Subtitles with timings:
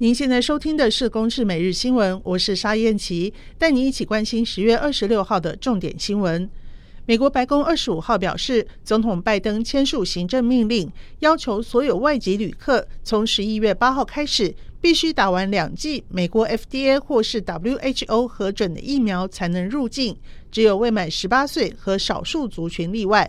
[0.00, 6.48] 您现在收听的是《公视每日新闻》，我是沙燕琪，带你一起关心十月二十六号的重点新闻。
[7.04, 10.88] 美国白宫二十五号表示，总统拜登签署行政命令，
[11.18, 20.16] 要求所有外籍旅客从十一月八号开始必须打完两剂美国 FDA 或是 WHO 核准的疫苗才能入境，
[20.52, 23.28] 只有未满十八岁和少数族群例外。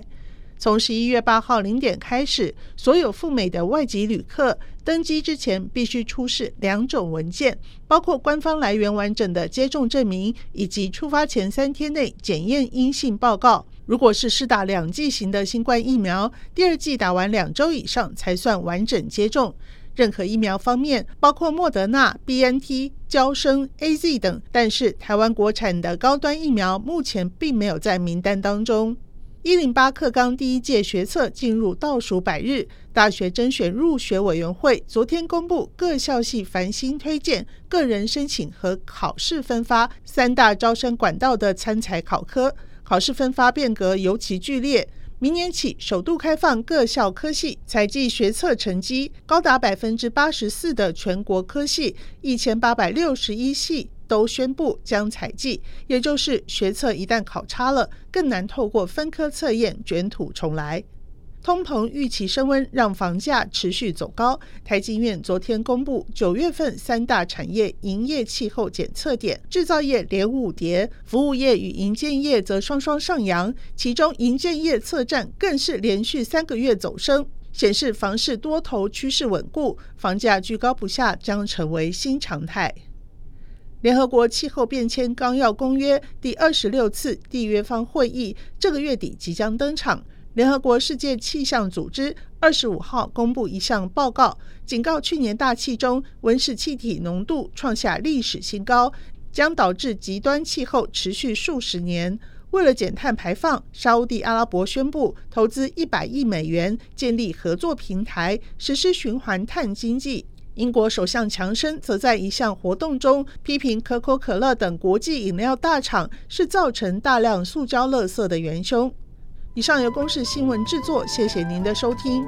[0.60, 13.66] 从十一月八号零点开始，所有赴美的外籍旅客登机之前必须出示两种文件，包括官方来源完整的接种证明，以及出发前三天内检验阴性报告。
[13.86, 19.56] 如果是施打两剂型的新冠疫苗，第二剂打完两周以上才算完整接种。
[19.96, 28.96] 任何疫苗方面，包括莫德纳、BNT、娇生、AZ 等，但是台湾国产的高端疫苗目前并没有在名单当中。
[29.42, 44.86] 一零八课纲第一届学测进入倒数百日，大学甄选入学委员会昨天公布各校系繁星推荐、个人申请和考试分发三大招生管道的参采考科，考试分发变革尤其剧烈。
[45.20, 53.90] 明年起首度开放各校科系采计学测成绩，高达百分之八十四的全国科系一千八百六十一系。
[54.10, 60.84] 都宣布将采计，也就是学测一旦考差了，更难透过分科测验卷土重来。
[61.42, 64.38] 通膨预期升温，让房价持续走高。
[64.66, 82.76] 台积院昨天公布九月份三大产业营业气候检测点，制造业连五跌，服务业与营建业则双双上扬，其中营建业测站更是连续三个月走升，显示房市多头趋势稳固，房价居高不下将成为新常态。
[83.82, 90.04] 联合国气候变迁纲要公约第二十六次缔约方会议这个月底即将登场。
[90.34, 98.92] 联合国世界气象组织二十五号公布一项报告，警告去年大气中温室气体浓度创下历史新高，
[99.32, 102.20] 将导致极端气候持续数十年。
[102.52, 110.26] 为了减碳排放，沙乌地阿拉伯宣布投资一百亿美元建立合作平台，实施循环碳经济。
[110.56, 118.92] 英国首相强生则在一项活动中批评可口可乐等国际饮料大厂是造成大量塑胶垃圾的元凶。
[119.54, 122.24] 以上由公视新闻制作，谢谢您的收听。